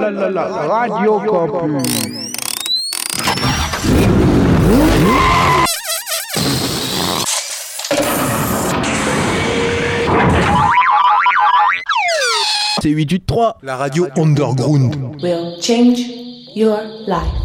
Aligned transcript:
la 0.00 0.10
la 0.10 0.30
la 0.30 0.66
Radio 0.66 1.20
Campus. 1.20 2.30
C'est 12.82 12.88
883. 12.88 13.58
La 13.62 13.76
radio 13.76 14.06
underground. 14.16 14.60
will 15.22 15.60
change 15.60 16.00
your 16.54 16.78
life. 17.06 17.40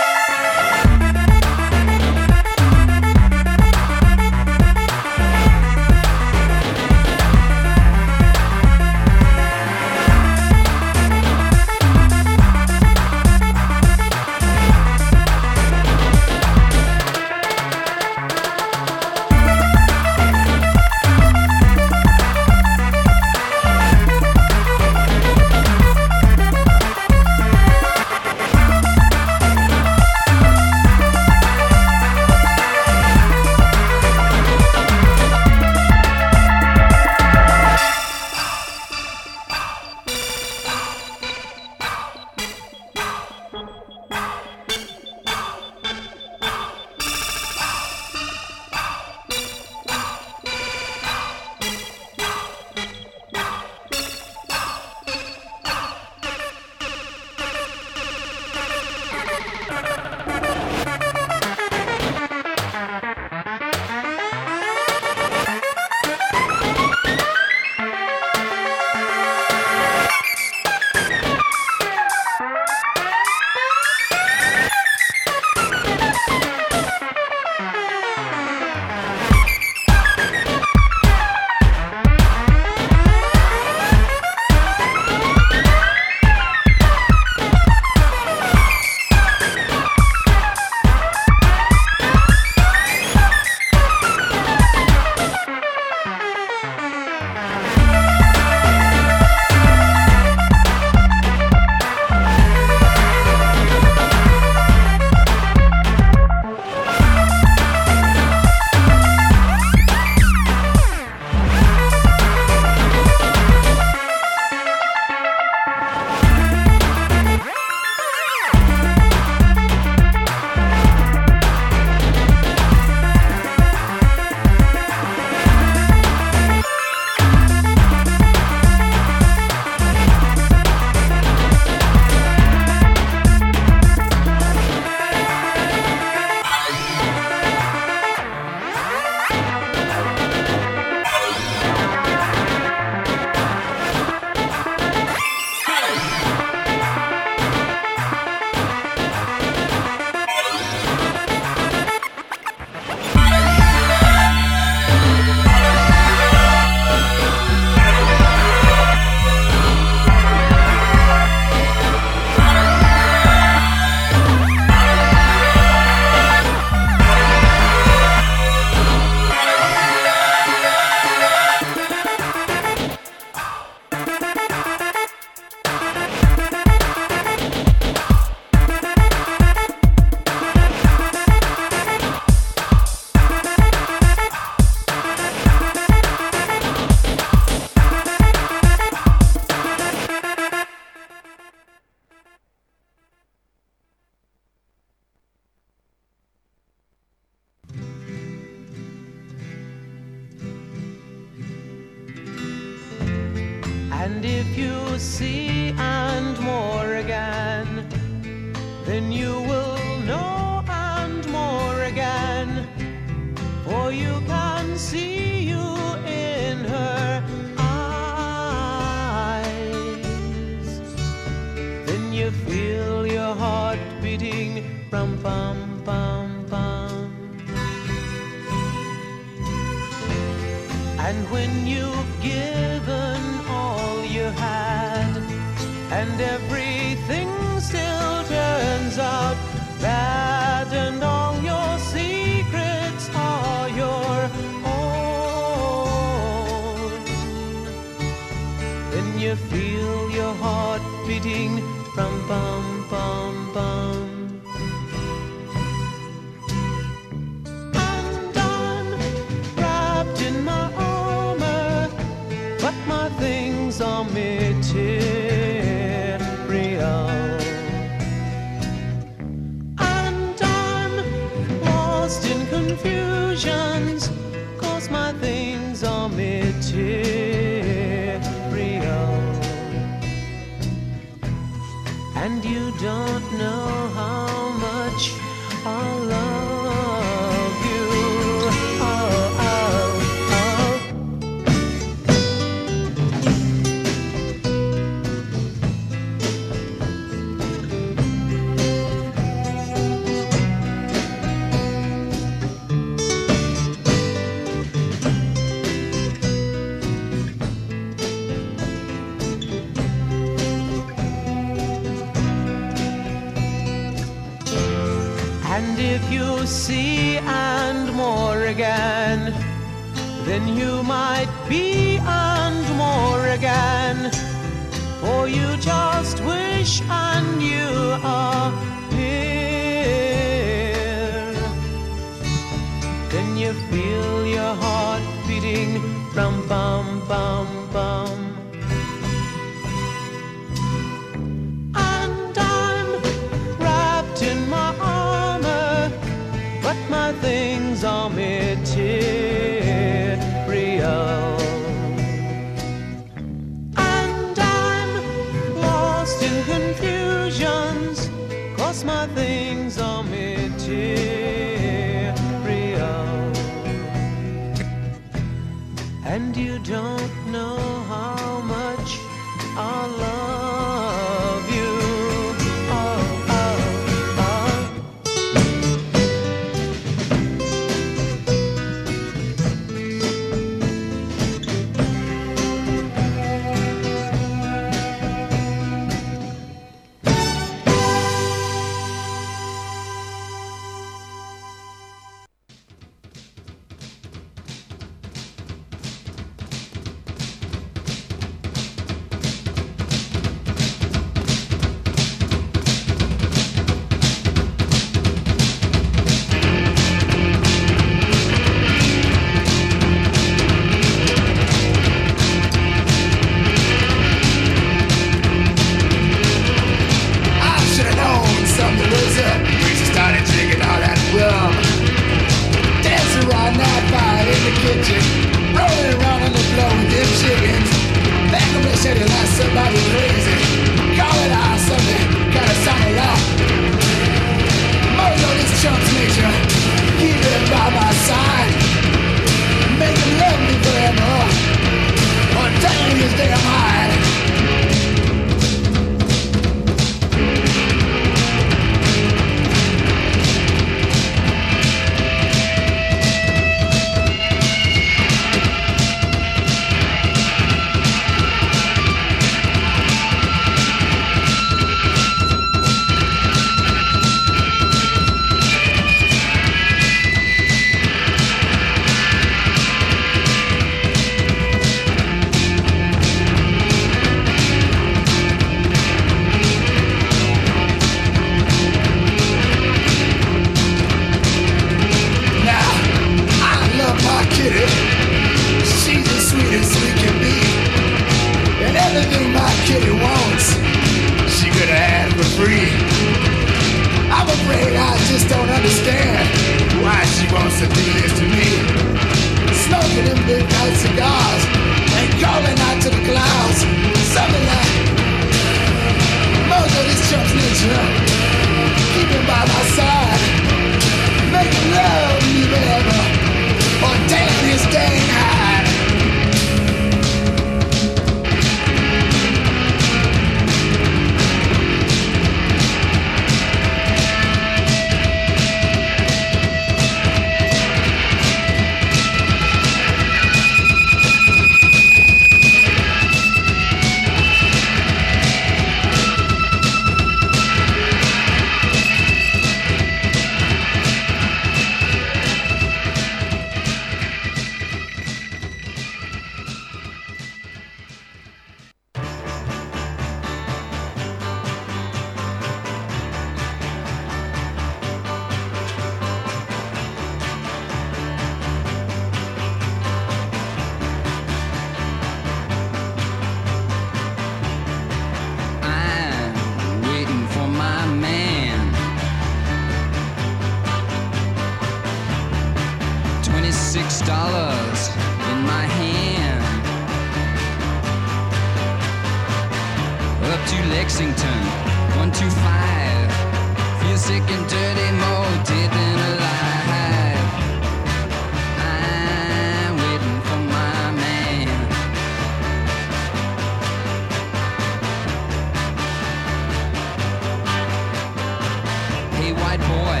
white 599.46 599.60
boy, 599.60 600.00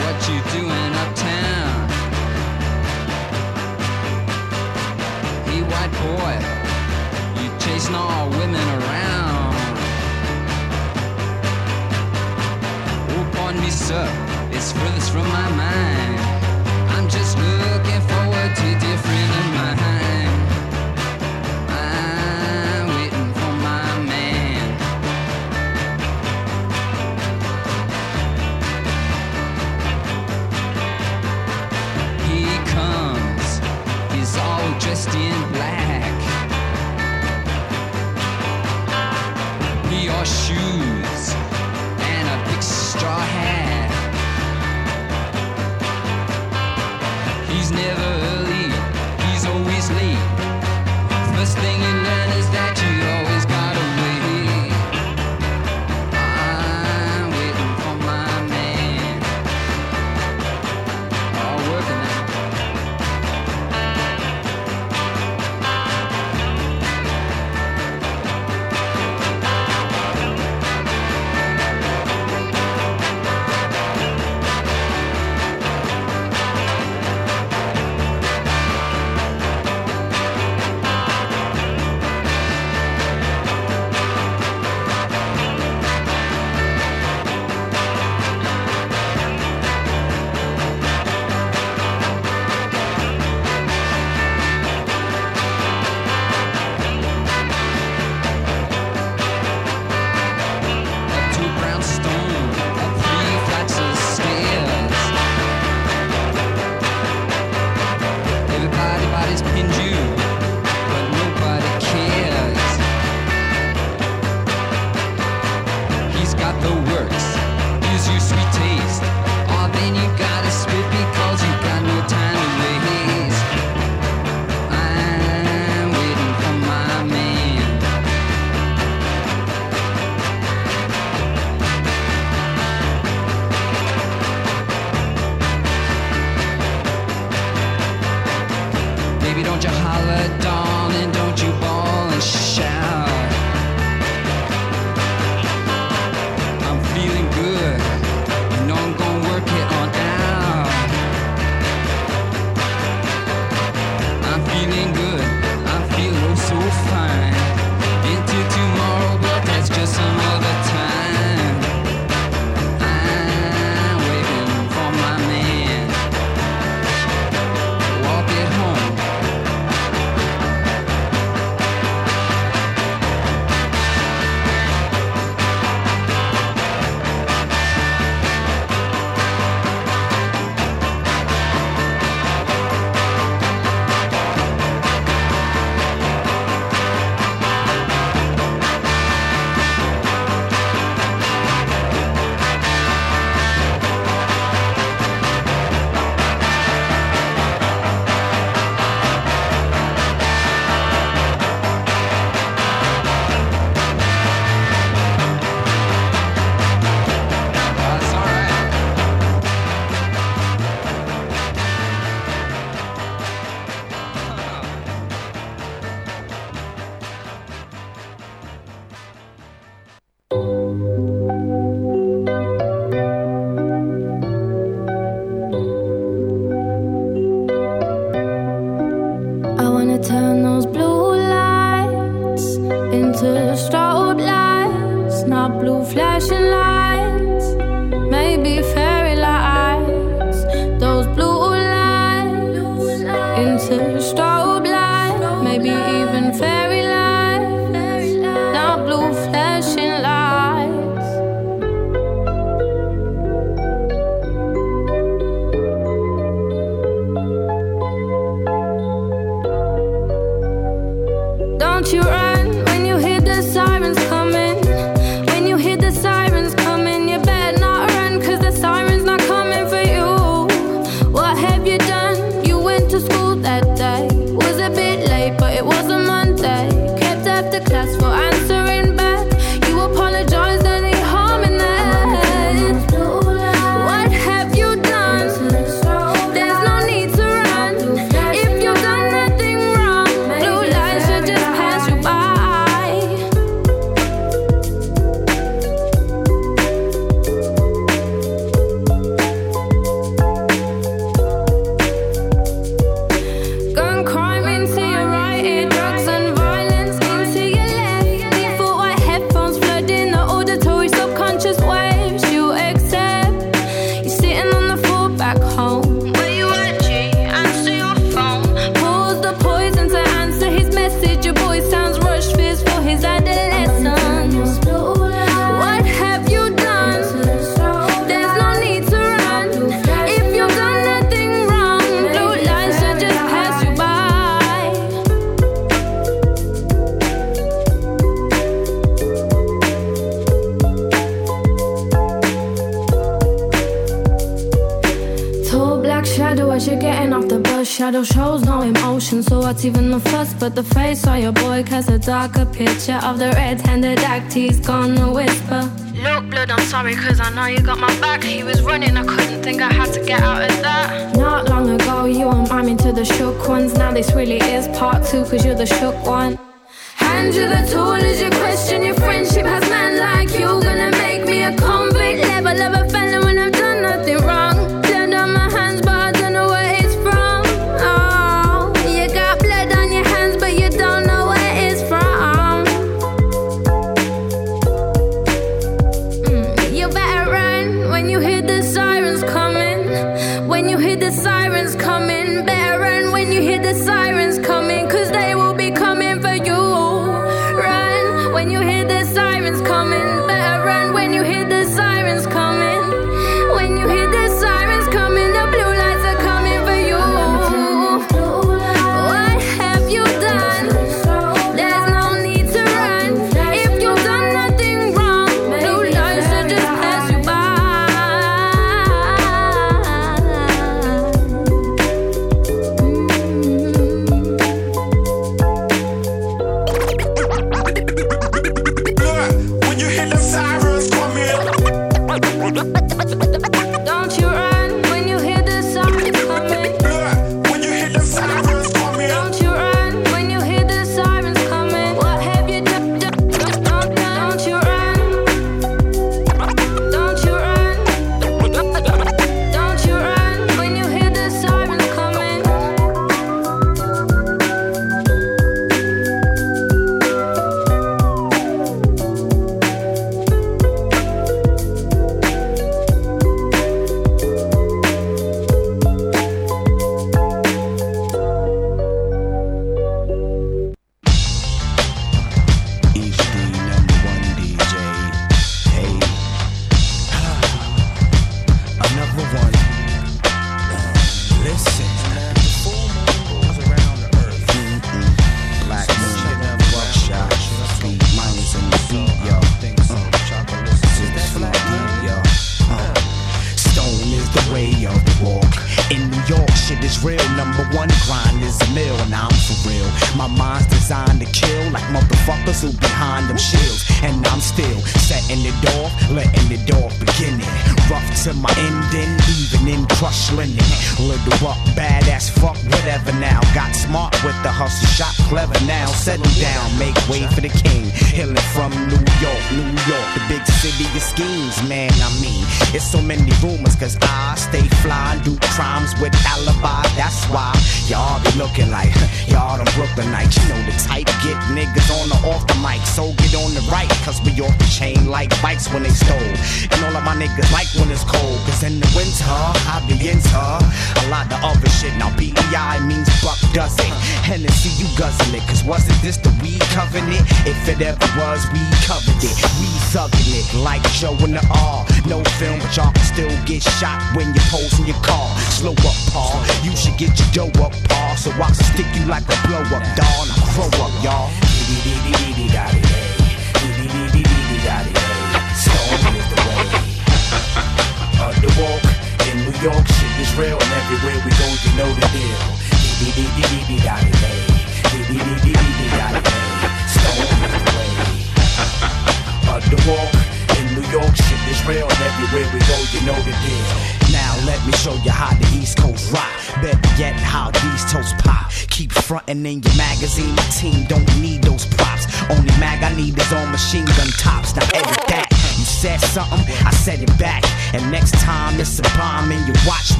what 0.00 0.16
you 0.28 0.38
doing 0.56 0.92
uptown? 1.02 1.88
Hey, 5.46 5.60
white 5.72 5.94
boy, 6.04 6.34
you 7.38 7.48
chasing 7.58 7.94
all 7.94 8.30
women 8.30 8.66
around. 8.78 9.54
Oh, 13.12 13.30
pardon 13.34 13.60
me, 13.60 13.70
sir, 13.70 14.06
it's 14.50 14.72
furthest 14.72 15.10
from 15.12 15.28
my 15.28 15.48
mind. 15.62 16.18
I'm 16.94 17.08
just 17.10 17.36
looking 17.36 18.02
forward 18.10 18.50
to 18.60 18.68
different 18.86 19.30
in 19.40 19.48
my 19.60 19.74
mind. 19.74 20.05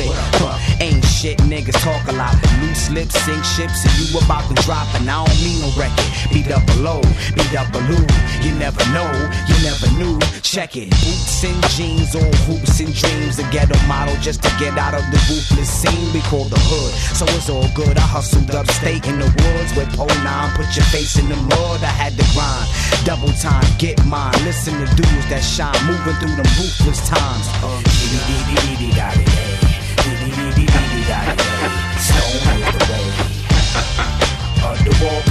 Split. 0.00 0.16
Huh, 0.40 0.56
ain't 0.80 1.04
shit, 1.04 1.38
niggas 1.44 1.78
talk 1.82 2.00
a 2.08 2.12
lot. 2.12 2.34
Loose 2.60 2.90
lips, 2.90 3.14
sink 3.22 3.44
ships, 3.44 3.84
and 3.84 3.94
you 4.00 4.18
about 4.18 4.48
to 4.48 4.54
drop. 4.62 4.88
And 4.96 5.08
I 5.10 5.24
don't 5.24 5.40
mean 5.42 5.60
no 5.60 5.70
record. 5.76 6.08
Be 6.32 6.42
double 6.42 6.86
O, 6.88 7.00
be 7.36 7.44
double 7.52 7.80
O. 7.80 8.00
You 8.40 8.52
never 8.56 8.80
know, 8.92 9.08
you 9.48 9.56
never 9.62 9.88
knew. 9.98 10.18
Check 10.42 10.76
it. 10.76 10.90
Boots 11.04 11.44
and 11.44 11.60
jeans, 11.76 12.14
all 12.14 12.34
hoops 12.48 12.80
and 12.80 12.92
dreams. 12.94 13.38
A 13.38 13.44
ghetto 13.50 13.76
model 13.86 14.16
just 14.20 14.42
to 14.42 14.50
get 14.58 14.76
out 14.78 14.94
of 14.94 15.04
the 15.10 15.20
ruthless 15.28 15.68
scene 15.68 16.12
we 16.12 16.20
call 16.22 16.44
the 16.44 16.60
hood. 16.70 16.92
So 17.16 17.24
it's 17.36 17.50
all 17.50 17.68
good. 17.74 17.96
I 17.96 18.06
hustled 18.06 18.50
upstate 18.50 19.06
in 19.06 19.18
the 19.18 19.28
woods 19.28 19.70
with 19.76 19.90
pole 19.96 20.08
nine. 20.24 20.50
Put 20.56 20.74
your 20.76 20.86
face 20.88 21.18
in 21.18 21.28
the 21.28 21.36
mud. 21.36 21.82
I 21.84 21.92
had 21.92 22.16
to 22.16 22.26
grind. 22.32 22.68
Double 23.04 23.32
time, 23.40 23.64
get 23.78 23.96
mine. 24.06 24.34
Listen 24.44 24.74
to 24.74 24.86
dudes 24.94 25.26
that 25.30 25.42
shine, 25.42 25.76
moving 25.86 26.14
through 26.20 26.36
them 26.36 26.48
ruthless 26.58 27.00
times. 27.08 27.46
Uh, 27.64 27.80
Stone 32.00 32.40
is 32.56 32.68
the 32.72 32.82
way. 32.88 33.06
Underwalk 34.64 35.26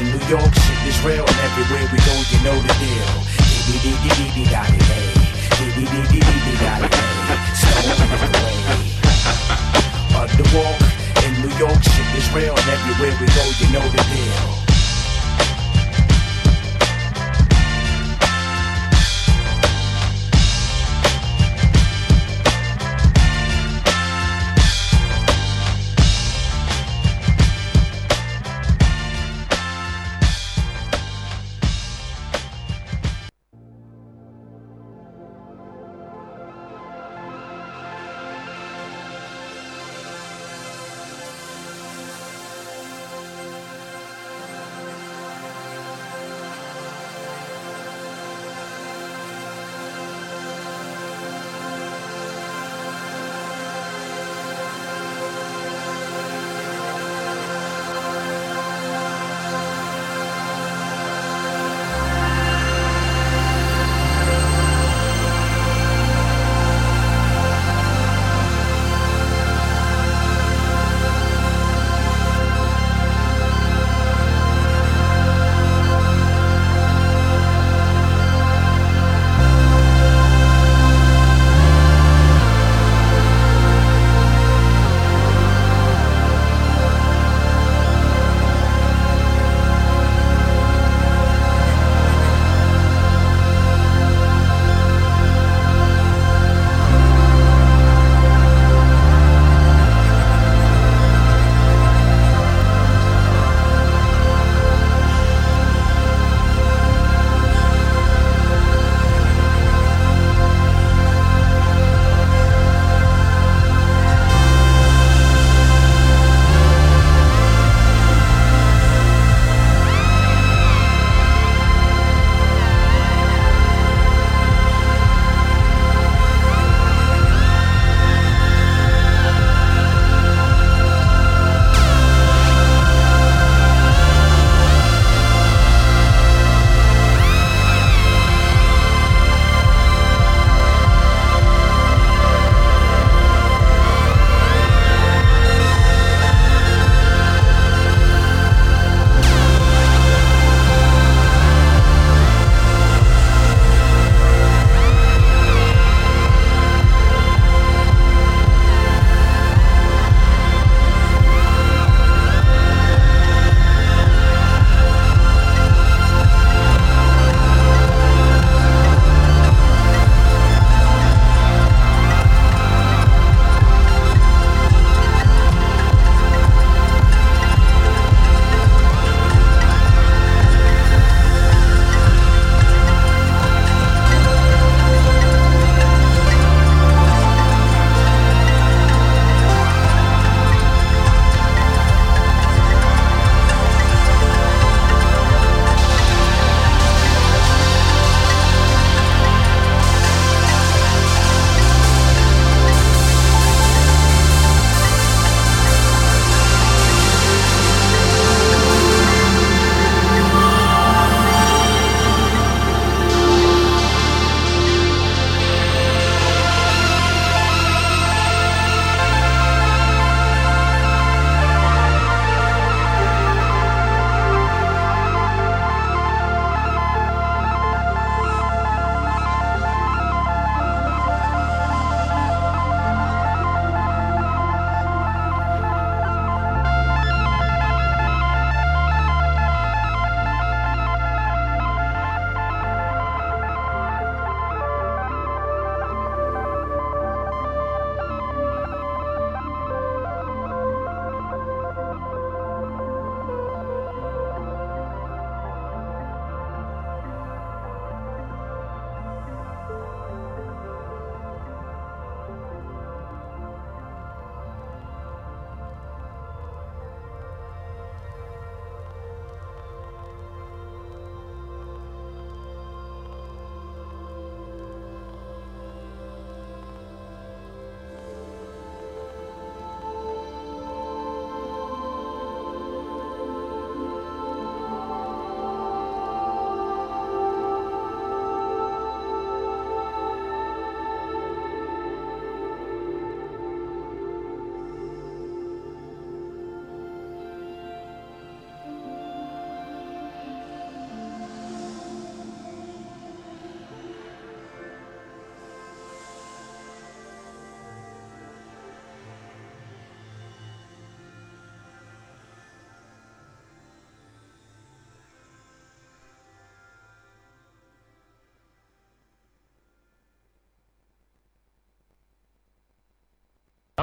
in 0.00 0.04
New 0.12 0.22
York, 0.28 0.54
shit 0.54 0.80
is 0.88 0.98
real, 1.04 1.24
and 1.26 1.38
everywhere 1.44 1.86
we 1.92 1.98
go, 1.98 2.14
you 2.32 2.38
know 2.44 2.56
the 2.56 2.72
deal. 2.80 3.10
Stone 7.60 7.98
the 8.00 8.28
way. 8.32 8.56
Underwalk 10.16 10.80
in 11.24 11.32
New 11.42 11.52
York, 11.58 11.82
shit 11.82 12.10
is 12.16 12.28
real, 12.32 12.56
and 12.56 12.68
everywhere 12.70 13.14
we 13.20 13.26
go, 13.26 13.44
you 13.60 13.68
know 13.72 13.86
the 13.90 14.02
deal. 14.14 14.63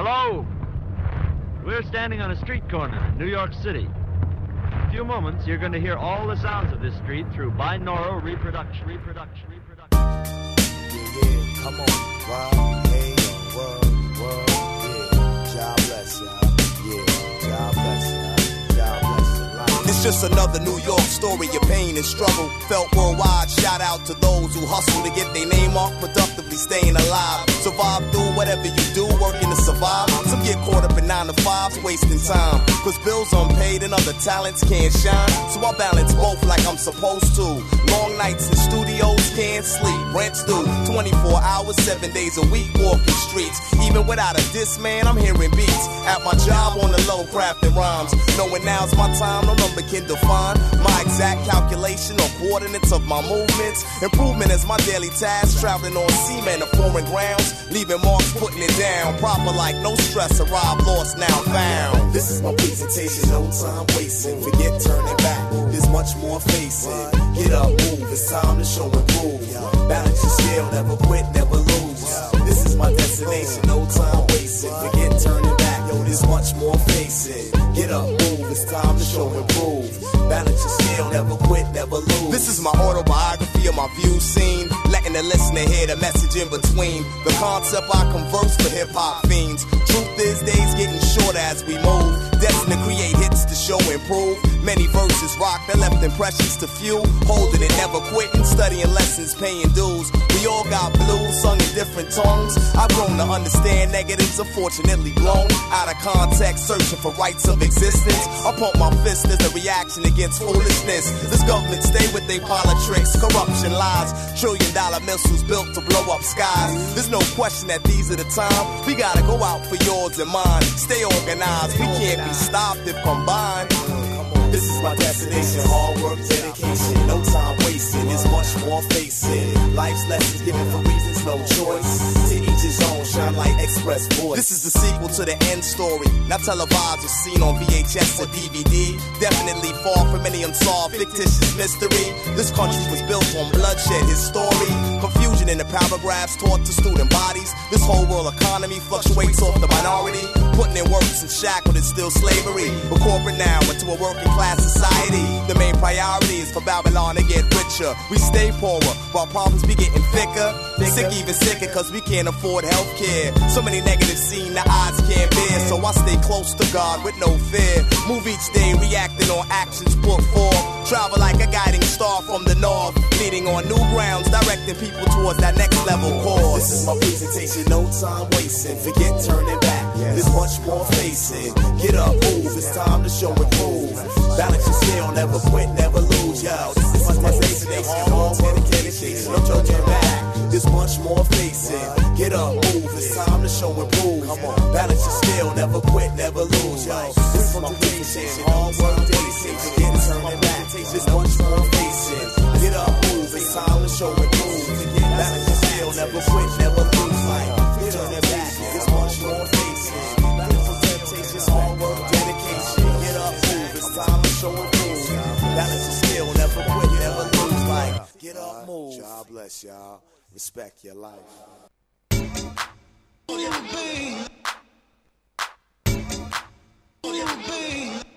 Hello? 0.04 0.44
We're 1.64 1.84
standing 1.84 2.20
on 2.20 2.32
a 2.32 2.36
street 2.36 2.68
corner 2.68 2.98
in 3.12 3.18
New 3.18 3.28
York 3.28 3.52
City. 3.52 3.84
In 3.84 3.88
a 3.88 4.88
few 4.90 5.04
moments, 5.04 5.46
you're 5.46 5.58
going 5.58 5.70
to 5.70 5.80
hear 5.80 5.94
all 5.94 6.26
the 6.26 6.34
sounds 6.42 6.72
of 6.72 6.80
this 6.80 6.92
street 6.96 7.24
through 7.32 7.52
binaural 7.52 8.20
reproduction, 8.20 8.84
reproduction, 8.88 9.46
reproduction. 9.48 9.88
Yeah, 9.92 10.24
yeah, 11.22 11.62
come 11.62 11.80
on, 11.80 12.84
hey, 12.86 13.01
Just 20.02 20.24
another 20.24 20.58
New 20.58 20.80
York 20.80 21.06
story 21.06 21.46
of 21.54 21.62
pain 21.70 21.96
and 21.96 22.04
struggle. 22.04 22.48
Felt 22.66 22.92
worldwide. 22.96 23.48
Shout 23.48 23.80
out 23.80 24.04
to 24.06 24.14
those 24.14 24.52
who 24.52 24.66
hustle 24.66 25.00
to 25.06 25.10
get 25.14 25.32
their 25.32 25.46
name 25.46 25.76
off, 25.76 25.94
productively 26.00 26.56
staying 26.56 26.96
alive. 26.96 27.48
Survive 27.62 28.02
through 28.10 28.34
whatever 28.34 28.66
you 28.66 28.86
do, 28.98 29.06
working 29.22 29.46
to 29.46 29.54
survive. 29.54 30.10
Some 30.26 30.42
get 30.42 30.58
caught 30.66 30.82
up 30.82 30.98
in 30.98 31.06
nine 31.06 31.28
to 31.30 31.36
fives, 31.46 31.78
wasting 31.86 32.18
time. 32.18 32.66
Cause 32.82 32.98
bills 33.06 33.32
unpaid 33.32 33.84
and 33.84 33.94
other 33.94 34.12
talents 34.18 34.66
can't 34.66 34.92
shine. 34.92 35.30
So 35.54 35.62
I 35.62 35.70
balance 35.78 36.12
both 36.14 36.42
like 36.50 36.66
I'm 36.66 36.78
supposed 36.78 37.36
to. 37.38 37.62
Long 37.94 38.18
nights 38.18 38.50
in 38.50 38.56
studios, 38.58 39.22
can't 39.38 39.64
sleep. 39.64 40.02
Rent's 40.10 40.42
due 40.42 40.66
24 40.90 41.14
hours, 41.46 41.76
seven 41.78 42.10
days 42.10 42.42
a 42.42 42.46
week, 42.50 42.74
walking 42.82 43.14
streets. 43.30 43.62
Even 43.86 44.04
without 44.08 44.34
a 44.34 44.42
diss, 44.50 44.80
man, 44.80 45.06
I'm 45.06 45.16
hearing 45.16 45.54
beats. 45.54 45.86
At 46.10 46.26
my 46.26 46.34
job 46.42 46.82
on 46.82 46.90
the 46.90 46.98
low, 47.06 47.22
crafting 47.30 47.76
rhymes. 47.78 48.10
Knowing 48.36 48.64
now's 48.64 48.90
my 48.96 49.06
time, 49.14 49.46
no 49.46 49.54
number 49.54 49.82
can 49.92 50.08
define 50.08 50.56
my 50.80 51.02
exact 51.04 51.44
calculation 51.44 52.16
or 52.18 52.28
coordinates 52.40 52.92
of 52.92 53.04
my 53.06 53.20
movements. 53.28 53.84
Improvement 54.02 54.50
is 54.50 54.64
my 54.64 54.78
daily 54.88 55.10
task, 55.20 55.60
traveling 55.60 55.94
on 55.94 56.08
seamen 56.24 56.62
or 56.62 56.70
foreign 56.80 57.04
grounds. 57.04 57.52
Leaving 57.70 58.00
marks, 58.00 58.32
putting 58.40 58.62
it 58.62 58.74
down. 58.78 59.18
Proper 59.18 59.52
like 59.52 59.76
no 59.84 59.94
stress, 59.96 60.40
arrived, 60.40 60.86
lost, 60.86 61.18
now 61.18 61.36
found. 61.52 62.14
This 62.14 62.30
is 62.30 62.40
my 62.40 62.54
presentation, 62.54 63.28
no 63.28 63.44
time 63.52 63.84
wasting. 63.92 64.40
Forget 64.40 64.80
turning 64.80 65.16
back, 65.18 65.50
there's 65.68 65.88
much 65.90 66.16
more 66.16 66.40
facing. 66.40 67.12
Get 67.36 67.52
up, 67.52 67.68
move, 67.68 68.08
it's 68.08 68.30
time 68.30 68.58
to 68.58 68.64
show 68.64 68.88
and 68.88 69.06
prove. 69.12 69.44
Balance 69.92 70.22
your 70.24 70.32
scale, 70.40 70.72
never 70.72 70.96
quit, 71.04 71.26
never 71.34 71.56
lose. 71.56 72.00
This 72.48 72.64
is 72.64 72.76
my 72.76 72.90
destination, 72.92 73.60
no 73.68 73.84
time 73.92 74.24
wasting. 74.28 74.72
Forget 74.72 75.20
turning 75.20 75.56
back, 75.58 75.92
yo, 75.92 76.02
there's 76.02 76.26
much 76.26 76.54
more 76.56 76.78
facing. 76.78 77.52
Get 77.74 77.90
up, 77.90 78.08
move, 78.08 78.31
it's 78.52 78.64
time 78.64 78.98
to 78.98 79.04
show 79.04 79.28
and 79.32 79.48
prove. 79.48 80.28
Balance 80.28 80.60
your 80.60 80.68
scale, 80.68 81.10
never 81.10 81.36
quit, 81.46 81.66
never 81.72 81.96
lose. 81.96 82.30
This 82.30 82.48
is 82.48 82.60
my 82.60 82.70
autobiography 82.70 83.66
of 83.66 83.74
my 83.74 83.88
views 83.96 84.22
seen. 84.22 84.68
Letting 85.02 85.18
the 85.18 85.22
listener 85.34 85.66
hear 85.66 85.86
the 85.88 85.96
message 85.96 86.40
in 86.40 86.48
between. 86.48 87.02
The 87.24 87.34
concept 87.40 87.90
I 87.92 88.06
converse 88.12 88.54
for 88.54 88.70
hip 88.70 88.90
hop 88.94 89.26
fiends. 89.26 89.64
Truth 89.90 90.14
is, 90.20 90.38
days 90.46 90.74
getting 90.78 91.02
shorter 91.02 91.42
as 91.42 91.64
we 91.66 91.74
move. 91.74 92.14
Destined 92.38 92.70
to 92.70 92.78
create 92.86 93.14
hits 93.18 93.44
to 93.50 93.54
show 93.54 93.82
and 93.90 94.00
prove. 94.06 94.38
Many 94.62 94.86
verses 94.86 95.34
rock 95.42 95.58
that 95.66 95.78
left 95.78 96.02
impressions 96.02 96.56
to 96.58 96.68
few. 96.68 97.02
Holding 97.26 97.62
it, 97.62 97.74
never 97.82 97.98
quitting, 98.14 98.44
studying 98.44 98.90
lessons, 98.94 99.34
paying 99.34 99.68
dues. 99.74 100.06
We 100.38 100.46
all 100.46 100.62
got 100.70 100.94
blues, 100.94 101.34
sung 101.42 101.58
in 101.58 101.70
different 101.74 102.14
tongues. 102.14 102.54
I've 102.78 102.90
grown 102.94 103.18
to 103.18 103.26
understand 103.26 103.90
negatives, 103.90 104.38
unfortunately 104.38 105.12
blown 105.18 105.50
out 105.74 105.90
of 105.90 105.98
context, 105.98 106.66
searching 106.66 106.98
for 107.02 107.10
rights 107.18 107.48
of 107.48 107.62
existence. 107.62 108.22
I 108.46 108.54
pump 108.54 108.78
my 108.78 108.90
fist 109.02 109.26
as 109.26 109.42
a 109.42 109.50
reaction 109.50 110.06
against 110.06 110.38
foolishness. 110.38 111.10
This 111.26 111.42
government 111.42 111.82
stay 111.82 112.06
with 112.14 112.26
their 112.30 112.42
politics, 112.46 113.18
corruption, 113.18 113.72
lies, 113.74 114.14
trillion 114.38 114.70
dollar 114.74 114.91
missiles 115.00 115.42
built 115.44 115.74
to 115.74 115.80
blow 115.80 116.14
up 116.14 116.22
skies. 116.22 116.94
There's 116.94 117.10
no 117.10 117.20
question 117.34 117.68
that 117.68 117.82
these 117.84 118.10
are 118.10 118.16
the 118.16 118.24
times 118.24 118.86
we 118.86 118.94
gotta 118.94 119.22
go 119.22 119.42
out 119.42 119.64
for 119.66 119.76
yours 119.84 120.18
and 120.18 120.30
mine. 120.30 120.62
Stay 120.62 121.02
organized, 121.04 121.78
we 121.78 121.86
can't 121.86 122.28
be 122.28 122.34
stopped 122.34 122.86
if 122.86 122.96
combined. 123.02 123.91
This 124.52 124.68
is 124.68 124.82
my 124.82 124.94
destination, 124.96 125.64
hard 125.64 125.96
work, 126.04 126.20
dedication, 126.28 127.06
no 127.08 127.24
time 127.24 127.56
wasted. 127.64 128.04
It's 128.12 128.28
much 128.28 128.52
more 128.68 128.82
facing. 128.92 129.74
Life's 129.74 130.06
lessons 130.08 130.42
given 130.42 130.60
for 130.70 130.84
reasons, 130.84 131.24
no 131.24 131.40
choice. 131.56 132.28
To 132.28 132.36
each 132.36 132.60
his 132.60 132.76
own, 132.92 133.02
shine 133.06 133.34
like 133.34 133.56
express 133.64 134.06
voice. 134.20 134.36
This 134.36 134.50
is 134.52 134.62
the 134.62 134.78
sequel 134.78 135.08
to 135.08 135.24
the 135.24 135.40
end 135.48 135.64
story. 135.64 136.04
Not 136.28 136.44
televised 136.44 137.00
or 137.00 137.08
seen 137.08 137.40
on 137.40 137.56
VHS 137.64 138.20
or 138.20 138.28
DVD. 138.28 138.92
Definitely 139.20 139.72
far 139.80 140.04
from 140.12 140.26
any 140.26 140.44
unsolved 140.44 140.96
fictitious 140.96 141.56
mystery. 141.56 142.12
This 142.36 142.50
country 142.52 142.84
was 142.92 143.00
built 143.08 143.24
on 143.40 143.50
bloodshed, 143.52 144.04
his 144.04 144.20
story. 144.20 144.68
In 145.42 145.58
the 145.58 145.64
power 145.64 145.82
paragraphs 145.90 146.36
taught 146.36 146.64
to 146.64 146.72
student 146.72 147.10
bodies. 147.10 147.52
This 147.70 147.84
whole 147.84 148.06
world 148.06 148.32
economy 148.32 148.78
fluctuates 148.78 149.42
off 149.42 149.60
the 149.60 149.68
minority. 149.68 150.24
Putting 150.56 150.76
in 150.78 150.88
works 150.90 151.20
and 151.20 151.30
shackled 151.30 151.76
is 151.76 151.84
still 151.84 152.10
slavery. 152.10 152.70
But 152.88 153.00
corporate 153.00 153.36
now 153.36 153.60
into 153.68 153.90
a 153.92 153.96
working 154.00 154.32
class 154.32 154.62
society. 154.62 155.26
The 155.52 155.58
main 155.58 155.74
priority 155.76 156.40
is 156.40 156.50
for 156.52 156.62
Babylon 156.62 157.16
to 157.16 157.24
get 157.24 157.44
richer. 157.52 157.92
We 158.08 158.16
stay 158.16 158.52
poorer 158.62 158.94
while 159.12 159.26
problems 159.26 159.66
be 159.66 159.74
getting 159.74 160.00
thicker. 160.14 160.56
Sick, 160.92 161.12
even 161.12 161.34
sicker, 161.34 161.72
cause 161.72 161.90
we 161.90 162.00
can't 162.00 162.28
afford 162.28 162.64
health 162.64 162.96
care. 162.96 163.32
So 163.48 163.60
many 163.60 163.80
negatives 163.82 164.22
seen 164.22 164.54
the 164.54 164.64
eyes 164.64 164.96
can't 165.10 165.30
bear. 165.30 165.58
So 165.68 165.76
I 165.84 165.92
stay 165.92 166.16
close 166.22 166.54
to 166.54 166.72
God 166.72 167.04
with 167.04 167.18
no 167.18 167.36
fear. 167.52 167.84
Move 168.08 168.26
each 168.26 168.46
day, 168.54 168.72
reacting 168.80 169.28
on 169.28 169.46
actions 169.50 169.96
put 169.96 170.22
forth. 170.32 170.88
Travel 170.88 171.18
like 171.18 171.42
a 171.42 171.50
guiding 171.50 171.82
star 171.82 172.22
from 172.22 172.44
the 172.44 172.54
north. 172.54 173.11
Leading 173.22 173.46
on 173.46 173.62
new 173.70 173.78
grounds, 173.94 174.28
directing 174.34 174.74
people 174.82 175.06
towards 175.14 175.38
that 175.38 175.54
next 175.54 175.78
level 175.86 176.10
course. 176.26 176.66
This 176.66 176.82
is 176.82 176.86
my 176.90 176.98
presentation, 176.98 177.62
no 177.70 177.86
time 177.86 178.26
wasting. 178.34 178.74
Forget 178.82 179.14
turning 179.22 179.60
back, 179.62 179.94
there's 179.94 180.26
much 180.34 180.58
more 180.66 180.82
facing. 180.98 181.54
Get 181.78 181.94
up, 181.94 182.18
move, 182.18 182.50
it's 182.50 182.74
time 182.74 183.06
to 183.06 183.08
show 183.08 183.30
and 183.30 183.50
prove. 183.54 183.94
Balance 184.34 184.66
your 184.66 184.74
scale, 184.74 185.12
never 185.14 185.38
quit, 185.38 185.70
never 185.78 186.02
lose, 186.02 186.42
yo. 186.42 186.74
This 186.74 187.14
is 187.14 187.22
my 187.22 187.30
destination, 187.30 188.10
all 188.10 188.34
dedication, 188.34 189.30
no 189.30 189.38
turning 189.46 189.86
back. 189.86 190.50
There's 190.50 190.66
much 190.66 190.98
more 190.98 191.22
facing. 191.38 191.78
Get 192.18 192.34
up, 192.34 192.58
move, 192.74 192.90
it's 192.90 193.14
time 193.14 193.40
to 193.40 193.48
show 193.48 193.70
and 193.70 193.86
prove. 194.02 194.26
Balance 194.74 194.98
your 194.98 195.16
scale, 195.22 195.54
never 195.54 195.78
quit, 195.94 196.10
never 196.18 196.42
lose, 196.42 196.90
yo. 196.90 196.98
This 197.38 197.54
is 197.54 197.60
my 197.62 197.70
presentation, 197.70 198.42
all 198.50 198.74
work, 198.82 198.98
dedication. 199.06 199.54
Forget 199.62 199.94
turning 200.10 200.40
back, 200.42 200.66
there's 200.74 201.06
much 201.06 201.38
more 201.38 201.62
facing. 201.70 202.28
Get 202.58 202.74
up, 202.74 203.11
move, 203.54 203.64
it's 203.64 203.64
time 203.66 203.82
to 203.82 203.88
show 203.88 204.14
and 204.14 204.32
prove. 204.32 205.00
Balance 205.00 205.48
your 205.48 205.56
scale, 205.56 205.92
never 205.92 206.20
quit, 206.30 206.58
never 206.58 206.82
lose, 206.82 207.24
like. 207.24 207.50
Turning 207.92 208.20
back, 208.20 208.52
there's 208.56 208.88
much 208.90 209.20
more 209.22 209.46
facing. 209.46 210.22
It's 211.34 211.48
hard 211.48 211.80
work, 211.80 212.10
dedication. 212.10 212.84
Get 213.00 213.16
up, 213.16 213.34
move. 213.34 213.74
It's 213.74 213.90
time 213.96 214.22
to 214.22 214.28
show 214.28 214.50
and 214.50 214.72
prove. 214.72 215.08
Balance 215.56 215.84
your 215.86 215.96
skill, 216.02 216.28
never 216.34 216.62
quit, 216.62 216.90
never 217.00 217.24
lose. 217.24 217.64
Like, 217.68 218.18
get 218.18 218.36
up, 218.36 218.66
move. 218.66 219.00
God 219.00 219.28
bless 219.28 219.64
y'all. 219.64 220.02
Respect 220.32 220.84
your 220.84 220.94
life. 220.94 221.18
This 227.04 228.11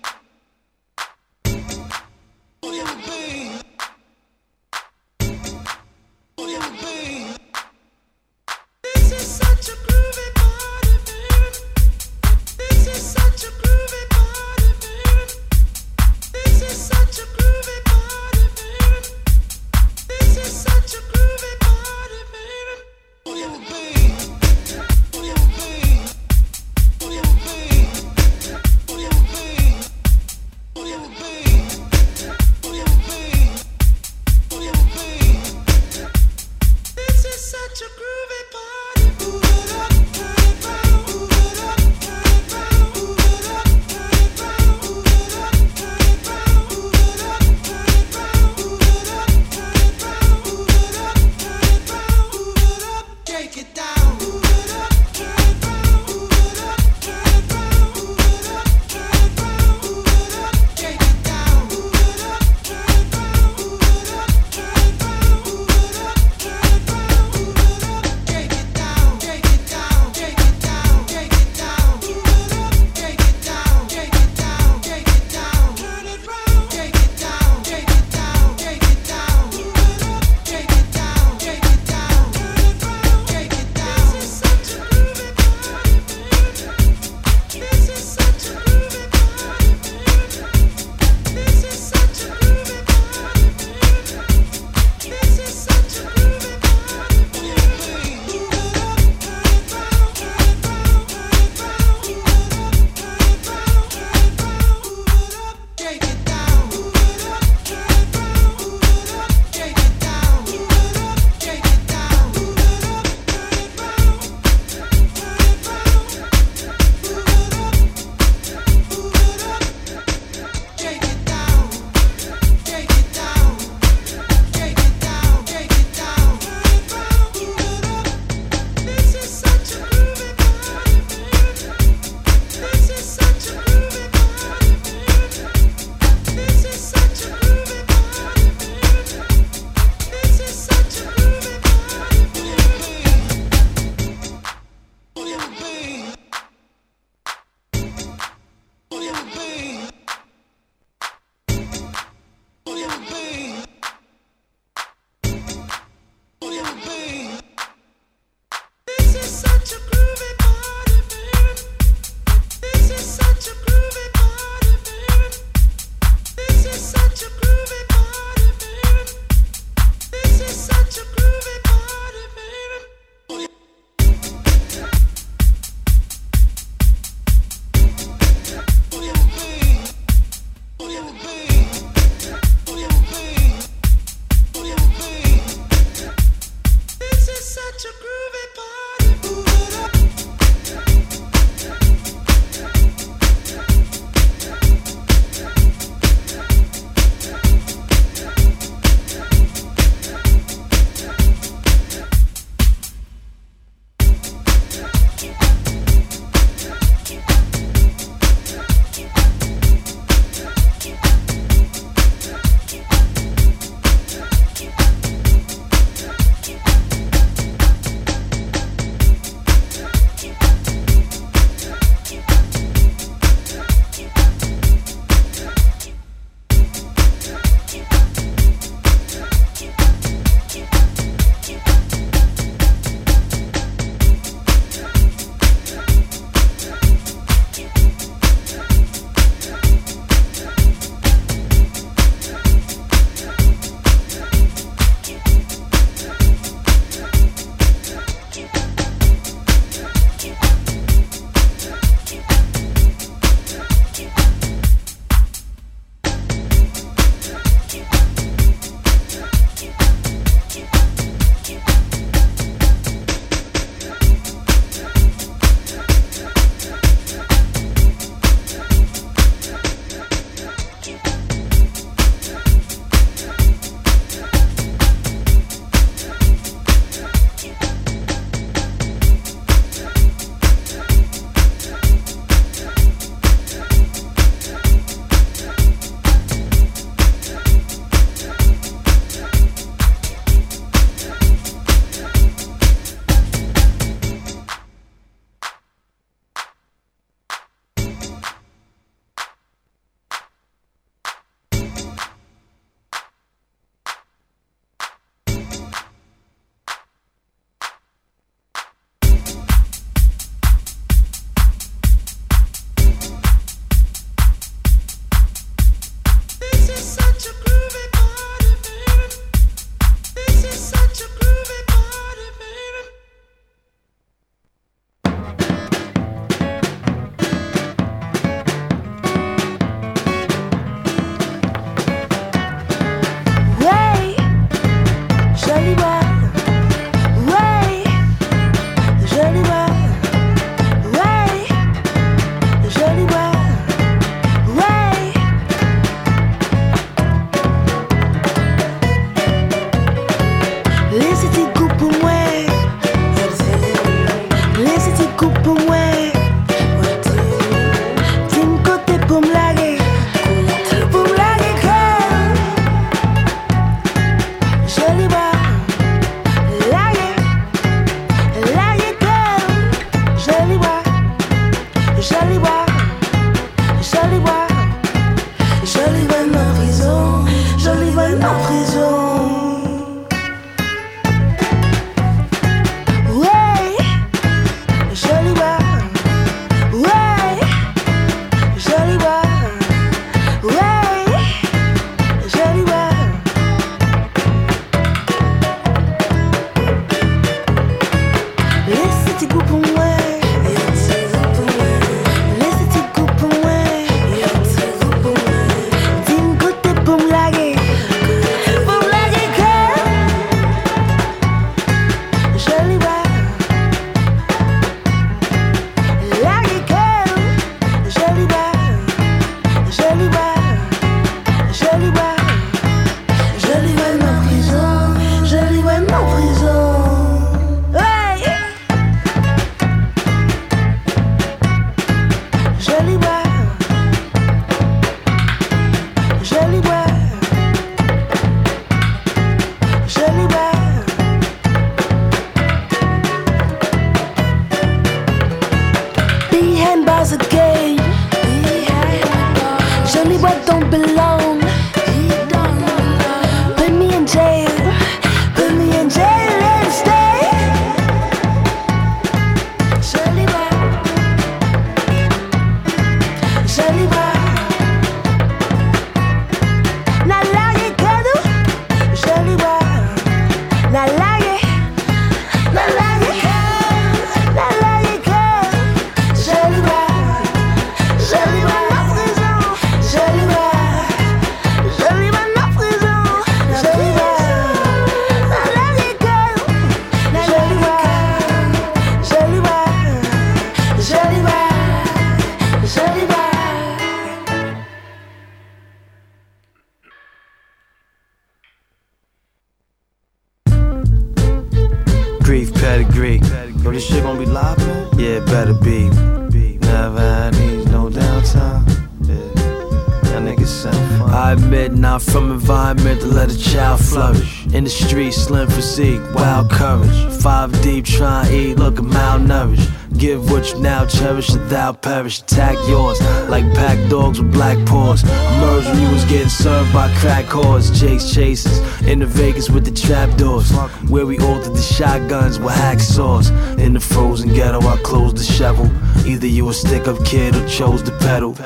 perish. 521.86 522.20
Attack 522.20 522.56
yours 522.68 523.00
like 523.28 523.44
pack 523.54 523.78
dogs 523.88 524.20
with 524.20 524.32
black 524.32 524.58
paws. 524.66 525.04
Emerge 525.04 525.64
when 525.66 525.80
you 525.80 525.90
was 525.90 526.04
getting 526.04 526.28
served 526.28 526.72
by 526.72 526.92
crack 526.96 527.26
whores. 527.26 527.66
Chase 527.78 528.12
chasers 528.12 528.58
in 528.82 528.98
the 528.98 529.06
Vegas 529.06 529.48
with 529.48 529.64
the 529.64 529.70
trapdoors. 529.70 530.50
Where 530.90 531.06
we 531.06 531.18
altered 531.18 531.54
the 531.54 531.62
shotguns 531.62 532.38
with 532.38 532.54
hacksaws. 532.54 533.26
In 533.58 533.72
the 533.72 533.80
frozen 533.80 534.34
ghetto, 534.34 534.60
I 534.60 534.76
closed 534.78 535.16
the 535.16 535.24
shovel. 535.24 535.70
Either 536.06 536.26
you 536.26 536.48
a 536.48 536.54
stick 536.54 536.86
up 536.86 537.04
kid 537.04 537.34
or 537.34 537.46
chose 537.48 537.82
to 537.82 537.90
pedal. 537.98 538.36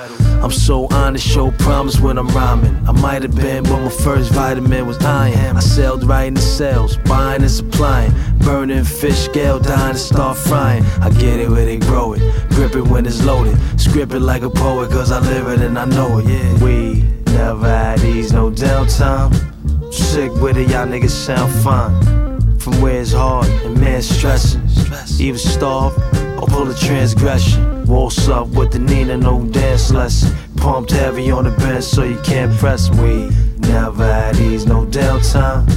I'm 0.42 0.50
so 0.50 0.88
honest, 0.90 1.26
show 1.26 1.50
promise 1.50 2.00
when 2.00 2.16
I'm 2.16 2.28
rhyming. 2.28 2.74
I 2.88 2.92
might 2.92 3.22
have 3.22 3.36
been, 3.36 3.64
but 3.64 3.80
my 3.82 3.90
first 3.90 4.32
vitamin 4.32 4.86
was 4.86 4.96
iron. 5.04 5.56
I 5.56 5.60
sailed 5.60 6.04
right 6.04 6.24
in 6.24 6.34
the 6.34 6.40
sales, 6.40 6.96
buying 6.96 7.42
and 7.42 7.50
supplying. 7.50 8.12
Burning 8.38 8.84
fish 8.84 9.18
scale, 9.18 9.58
dying 9.58 9.92
to 9.92 9.98
start 9.98 10.38
frying. 10.38 10.82
I 11.02 11.10
get 11.10 11.38
it 11.38 11.50
where 11.50 11.66
they 11.66 11.78
grow 11.78 12.14
it, 12.14 12.20
grip 12.50 12.74
it 12.74 12.86
when 12.86 13.04
it's 13.04 13.22
loaded. 13.22 13.58
Script 13.78 14.12
it 14.14 14.20
like 14.20 14.42
a 14.42 14.50
poet, 14.50 14.90
cause 14.90 15.12
I 15.12 15.20
live 15.20 15.48
it 15.48 15.60
and 15.60 15.78
I 15.78 15.84
know 15.84 16.18
it, 16.18 16.26
yeah. 16.26 16.64
We 16.64 17.02
never 17.26 17.68
had 17.68 17.98
these, 17.98 18.32
no 18.32 18.50
downtime. 18.50 19.34
Sick 19.92 20.32
with 20.40 20.56
it, 20.56 20.70
y'all 20.70 20.86
niggas 20.86 21.10
sound 21.10 21.52
fine. 21.62 22.58
From 22.58 22.80
where 22.80 23.00
it's 23.00 23.12
hard 23.12 23.46
and 23.64 23.78
man 23.78 24.00
stressing. 24.00 24.69
Either 25.18 25.38
starve 25.38 25.96
or 26.38 26.46
pull 26.46 26.70
a 26.70 26.74
transgression. 26.74 27.84
Waltz 27.86 28.28
up 28.28 28.48
with 28.48 28.72
the 28.72 28.78
Nina, 28.78 29.16
no 29.16 29.44
dance 29.46 29.90
lesson. 29.90 30.36
Pumped 30.56 30.90
heavy 30.90 31.30
on 31.30 31.44
the 31.44 31.50
bench 31.50 31.84
so 31.84 32.04
you 32.04 32.18
can't 32.22 32.52
press 32.58 32.90
me. 32.90 33.30
Never 33.58 34.04
had 34.04 34.34
these, 34.36 34.66
no 34.66 34.84
downtime. 34.86 35.68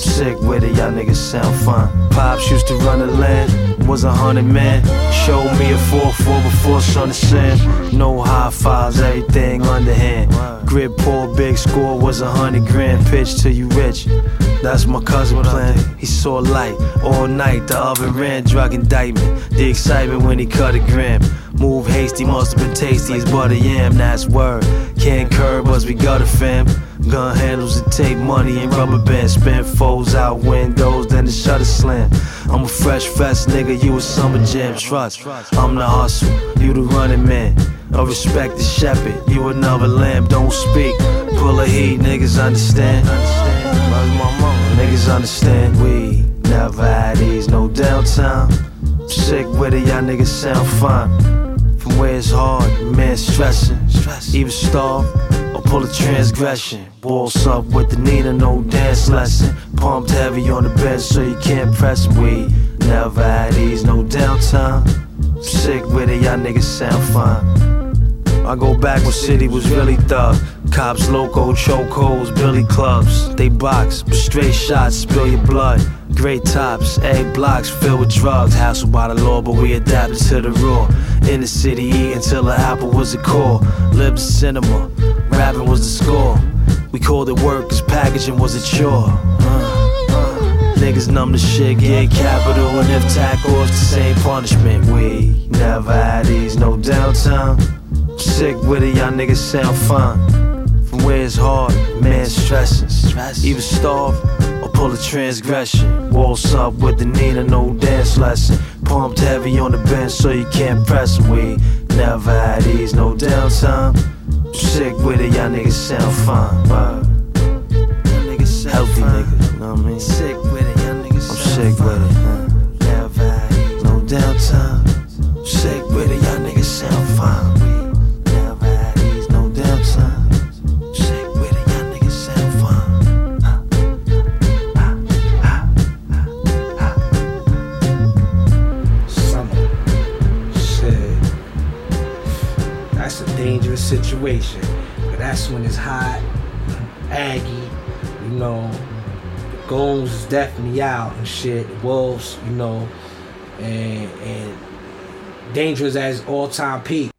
Sick 0.00 0.40
with 0.40 0.64
it, 0.64 0.76
y'all 0.76 0.90
niggas 0.90 1.16
sound 1.16 1.54
fine. 1.64 1.88
Pops 2.10 2.50
used 2.50 2.66
to 2.68 2.74
run 2.76 3.00
the 3.00 3.06
land, 3.06 3.86
was 3.86 4.04
a 4.04 4.12
hundred 4.12 4.44
man. 4.44 4.82
Showed 5.12 5.52
me 5.58 5.72
a 5.72 5.76
4-4 5.76 6.42
before 6.42 6.80
sun 6.80 7.12
sand. 7.12 7.92
No 7.92 8.22
high 8.22 8.50
fives, 8.50 9.00
everything 9.00 9.62
underhand. 9.62 10.32
Grip 10.66 10.96
poor, 10.98 11.34
big 11.36 11.58
score 11.58 11.98
was 11.98 12.20
a 12.20 12.30
hundred 12.30 12.66
grand. 12.66 13.04
Pitch 13.06 13.42
till 13.42 13.52
you 13.52 13.68
rich. 13.68 14.06
That's 14.62 14.86
my 14.86 15.00
cousin 15.02 15.42
plan. 15.42 15.78
He 15.98 16.06
saw 16.06 16.36
light 16.36 16.76
all 17.02 17.26
night. 17.26 17.66
The 17.66 17.78
oven 17.78 18.12
ran, 18.12 18.44
drug 18.44 18.74
indictment. 18.74 19.50
The 19.50 19.70
excitement 19.70 20.22
when 20.22 20.38
he 20.38 20.46
cut 20.46 20.74
a 20.74 20.80
gram. 20.80 21.22
Move 21.54 21.86
hasty, 21.86 22.24
must 22.24 22.56
have 22.56 22.66
been 22.66 22.74
tasty 22.74 23.14
as 23.14 23.24
butter 23.24 23.54
yam. 23.54 23.94
That's 23.94 24.26
word. 24.26 24.64
Can't 24.98 25.30
curb 25.30 25.68
us, 25.68 25.84
we 25.84 25.94
got 25.94 26.20
a 26.20 26.26
fam. 26.26 26.66
Gun 27.08 27.34
handles 27.36 27.78
and 27.78 27.90
tape 27.90 28.18
money 28.18 28.60
and 28.60 28.72
rubber 28.74 28.98
bands. 28.98 29.34
Spin 29.34 29.64
foes 29.64 30.14
out 30.14 30.40
windows, 30.40 31.06
then 31.06 31.24
the 31.24 31.32
shutter 31.32 31.64
slam. 31.64 32.10
I'm 32.50 32.64
a 32.64 32.68
fresh 32.68 33.06
fest 33.06 33.48
nigga, 33.48 33.82
you 33.82 33.96
a 33.96 34.00
summer 34.00 34.44
jam. 34.44 34.76
Trust, 34.76 35.26
I'm 35.52 35.74
the 35.74 35.86
hustle, 35.86 36.30
you 36.60 36.72
the 36.74 36.82
running 36.82 37.26
man. 37.26 37.56
I 37.92 38.02
respect 38.02 38.56
the 38.56 38.62
shepherd, 38.62 39.28
you 39.28 39.48
another 39.48 39.88
lamb. 39.88 40.26
Don't 40.28 40.52
speak, 40.52 40.94
pull 41.40 41.58
a 41.60 41.66
heat, 41.66 41.98
niggas 42.00 42.38
understand. 42.38 43.06
Where's 43.08 44.10
my 44.20 44.38
mama? 44.38 44.76
Niggas 44.76 45.12
understand 45.12 45.82
we 45.82 46.22
never 46.50 46.82
had 46.82 47.16
these, 47.16 47.48
no 47.48 47.68
downtime. 47.68 48.48
Sick 49.10 49.46
with 49.58 49.72
it, 49.72 49.86
y'all 49.88 50.02
niggas 50.02 50.26
sound 50.26 50.68
fine. 50.78 51.10
From 51.78 51.98
where 51.98 52.16
it's 52.16 52.30
hard, 52.30 52.70
man 52.94 53.16
stressing. 53.16 53.80
Even 54.34 54.50
starve 54.50 55.06
or 55.54 55.62
pull 55.62 55.82
a 55.82 55.92
transgression. 55.92 56.86
Waltz 57.02 57.46
up 57.46 57.64
with 57.64 57.88
the 57.90 57.96
Nina, 57.96 58.34
no 58.34 58.62
dance 58.62 59.08
lesson. 59.08 59.56
Pumped 59.76 60.10
heavy 60.10 60.50
on 60.50 60.64
the 60.64 60.74
bench 60.82 61.02
so 61.02 61.22
you 61.22 61.38
can't 61.40 61.74
press 61.74 62.06
me. 62.16 62.48
Never 62.80 63.22
had 63.22 63.54
these, 63.54 63.82
no 63.82 64.04
downtime. 64.04 64.82
Sick 65.42 65.84
with 65.86 66.10
it, 66.10 66.22
y'all 66.22 66.38
niggas 66.38 66.64
sound 66.64 67.02
fine. 67.14 67.79
I 68.46 68.56
go 68.56 68.76
back 68.76 69.02
when 69.02 69.12
city 69.12 69.48
was 69.48 69.70
really 69.70 69.96
thug. 69.96 70.36
Cops, 70.72 71.08
loco, 71.08 71.52
chokeholds, 71.52 72.34
billy 72.34 72.64
clubs. 72.64 73.34
They 73.34 73.48
box, 73.48 74.02
but 74.02 74.14
straight 74.14 74.54
shots, 74.54 74.96
spill 74.96 75.26
your 75.26 75.44
blood. 75.44 75.80
Great 76.14 76.44
tops, 76.44 76.98
egg 76.98 77.34
blocks 77.34 77.70
filled 77.70 78.00
with 78.00 78.12
drugs. 78.12 78.54
Hassled 78.54 78.90
by 78.90 79.08
the 79.08 79.22
law, 79.22 79.42
but 79.42 79.54
we 79.54 79.74
adapted 79.74 80.18
to 80.28 80.40
the 80.40 80.50
rule. 80.50 80.88
In 81.30 81.40
the 81.40 81.46
city, 81.46 81.84
eating 81.84 82.20
till 82.20 82.44
the 82.44 82.54
apple 82.54 82.90
was 82.90 83.14
a 83.14 83.18
core. 83.18 83.60
Libs 83.92 84.22
cinema, 84.22 84.88
rapping 85.30 85.66
was 85.66 85.80
the 85.80 86.04
score. 86.04 86.38
We 86.92 86.98
called 86.98 87.28
it 87.28 87.38
work, 87.40 87.68
cause 87.68 87.82
packaging 87.82 88.38
was 88.38 88.54
a 88.54 88.76
chore. 88.76 89.06
Uh, 89.08 90.06
uh. 90.10 90.74
Niggas 90.76 91.10
numb 91.10 91.32
the 91.32 91.38
shit, 91.38 91.78
get 91.78 92.10
capital, 92.10 92.68
and 92.68 92.90
if 92.90 93.14
tackle, 93.14 93.62
it's 93.62 93.70
the 93.70 93.76
same 93.76 94.16
punishment. 94.16 94.86
We 94.86 95.46
never 95.50 95.92
had 95.92 96.26
these, 96.26 96.56
no 96.56 96.76
downtime. 96.76 97.79
Sick 98.20 98.56
with 98.64 98.82
it, 98.82 98.96
y'all 98.96 99.10
niggas 99.10 99.36
sound 99.36 99.76
fine. 99.76 100.18
From 100.84 101.04
where 101.04 101.22
it's 101.22 101.36
hard, 101.36 101.72
man 102.02 102.26
stressing. 102.26 102.88
Even 103.44 103.62
starve 103.62 104.14
or 104.62 104.68
pull 104.68 104.92
a 104.92 104.98
transgression. 104.98 106.10
Waltz 106.10 106.52
up 106.54 106.74
with 106.74 106.98
the 106.98 107.06
Nina, 107.06 107.44
no 107.44 107.72
dance 107.74 108.18
lesson. 108.18 108.58
Pumped 108.84 109.20
heavy 109.20 109.58
on 109.58 109.72
the 109.72 109.78
bench 109.78 110.12
so 110.12 110.30
you 110.32 110.46
can't 110.46 110.86
press 110.86 111.18
We 111.20 111.56
never 111.96 112.30
had 112.30 112.62
these, 112.62 112.94
no 112.94 113.14
downtime. 113.14 113.96
Sick 114.54 114.96
with 114.98 115.20
it, 115.20 115.32
y'all 115.32 115.48
niggas 115.48 115.72
sound 115.72 116.14
fine. 116.26 116.68
Wow. 116.68 117.02
Healthy 118.70 119.00
niggas, 119.00 119.52
you 119.52 119.58
know 119.58 119.72
what 119.72 119.80
I 119.80 119.88
mean? 119.88 120.00
Sick 120.00 120.36
with 120.36 120.62
it, 120.62 120.76
y'all 120.84 121.02
niggas 121.02 121.30
I'm 121.30 121.36
sick 121.36 121.84
with 121.84 122.02
it. 122.02 122.12
huh? 122.24 122.48
Never 122.84 123.30
had 123.30 123.82
no 123.82 124.00
downtime. 124.00 125.46
Sick 125.46 125.82
with 125.88 126.10
it, 126.10 126.22
y'all 126.22 126.38
niggas 126.38 126.64
sound 126.64 127.08
fine. 127.18 127.59
Dangerous 143.40 143.82
situation. 143.82 144.60
But 145.06 145.18
that's 145.18 145.48
when 145.48 145.64
it's 145.64 145.76
hot, 145.76 146.22
aggy, 147.08 147.48
you 148.24 148.38
know. 148.38 148.70
Goons 149.66 150.12
is 150.12 150.26
definitely 150.26 150.82
out 150.82 151.16
and 151.16 151.26
shit. 151.26 151.66
Wolves, 151.82 152.36
you 152.44 152.52
know. 152.52 152.86
And, 153.58 154.10
and 154.20 154.58
dangerous 155.54 155.96
as 155.96 156.22
all 156.26 156.48
time 156.48 156.82
peak. 156.82 157.09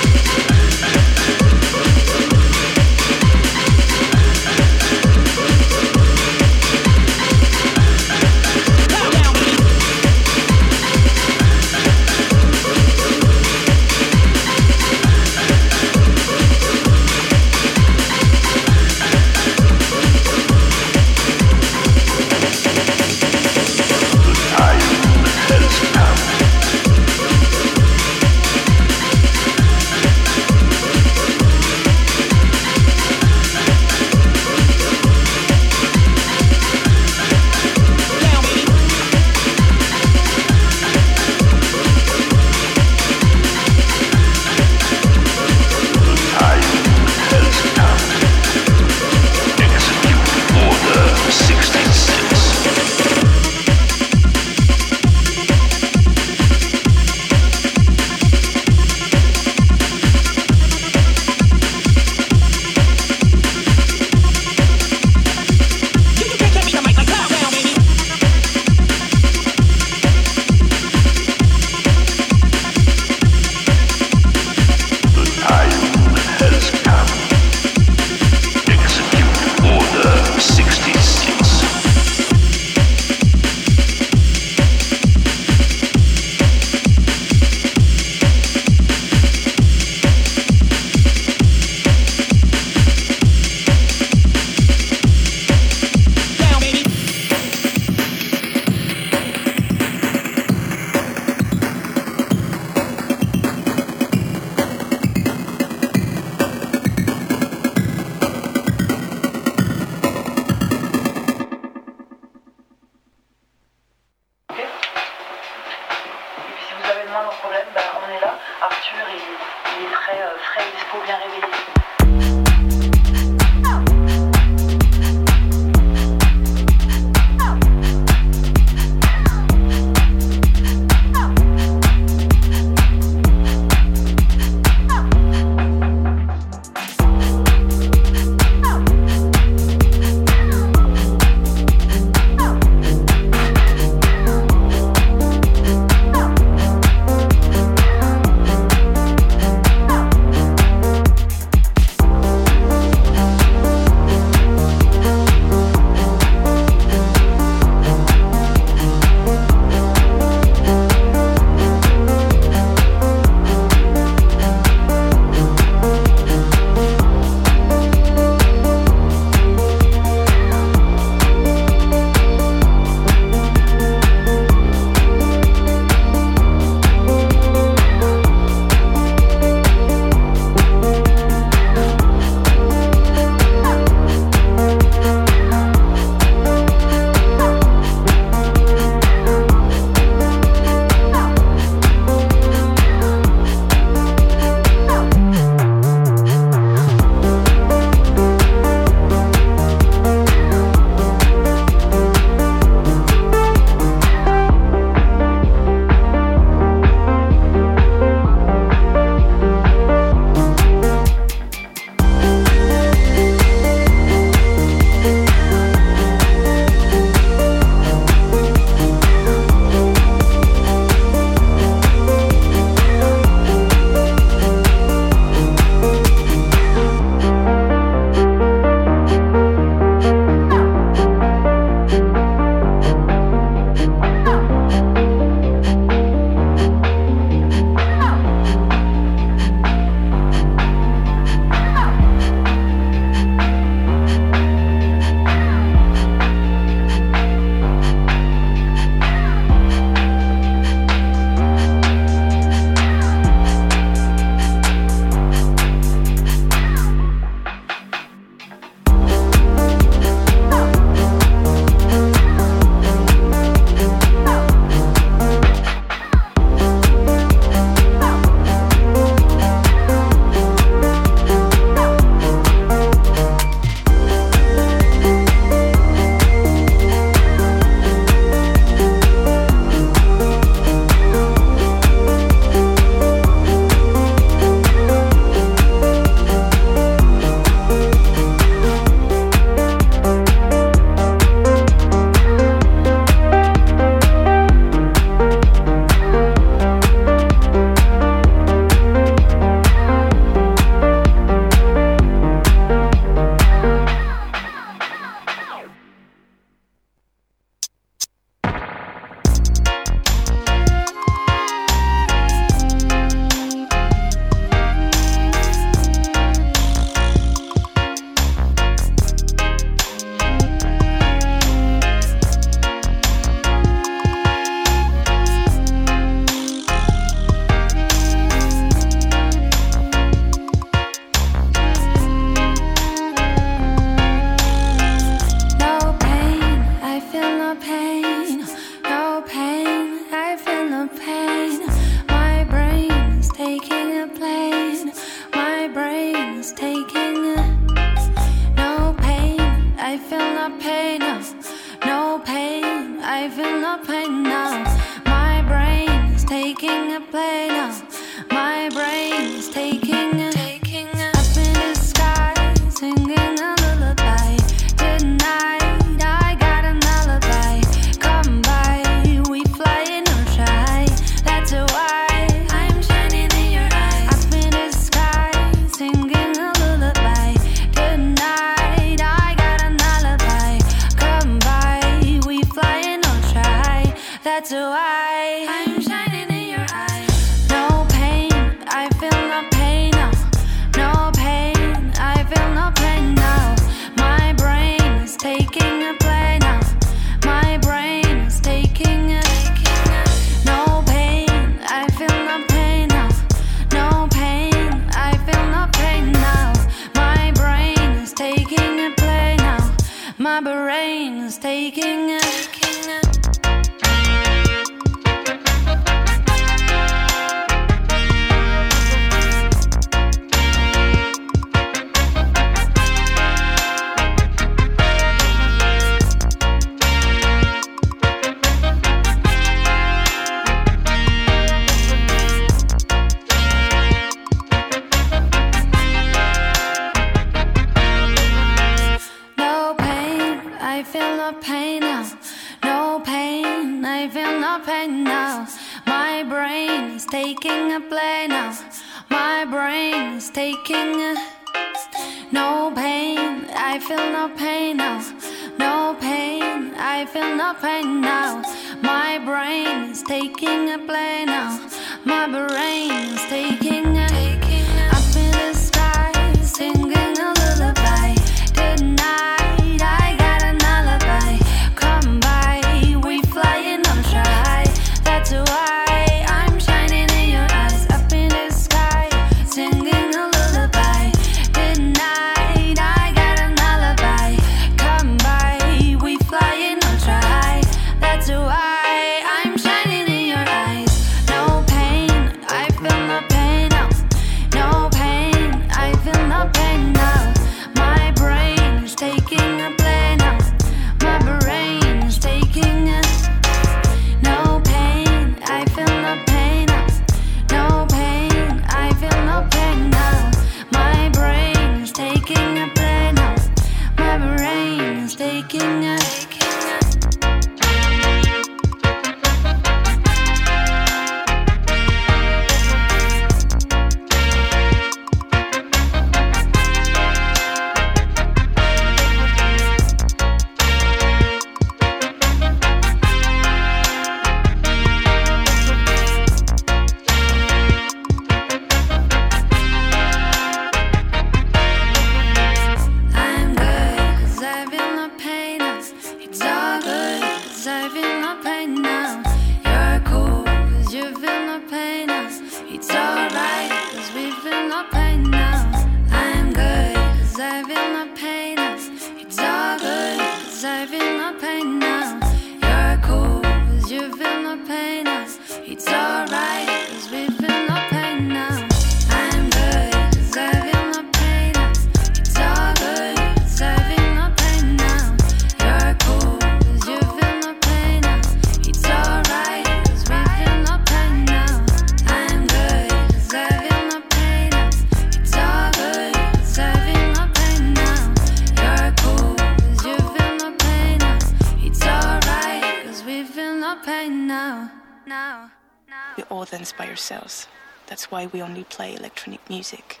Why 598.11 598.27
we 598.27 598.41
only 598.41 598.65
play 598.65 598.93
electronic 598.93 599.49
music. 599.49 600.00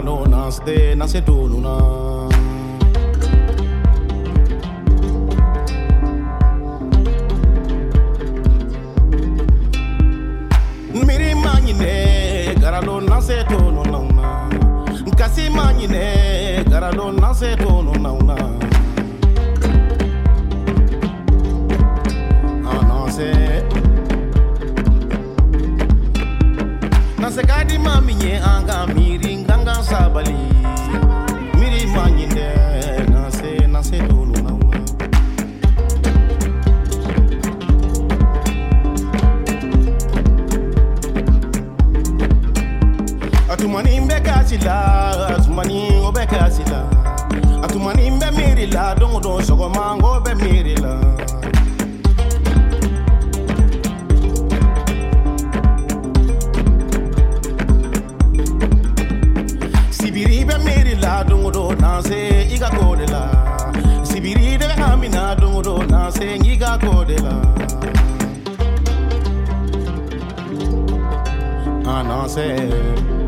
no 0.00 0.24
I 0.46 0.50
stay, 0.50 0.92
I 0.92 1.06
say, 1.06 1.20
do, 1.20 1.48
no, 1.48 1.60
no. 1.60 1.99
muro 65.60 65.86
na 65.86 66.12
senyiga 66.12 66.78
kodela 66.78 67.36
anase 71.96 72.48
ah, 72.56 73.19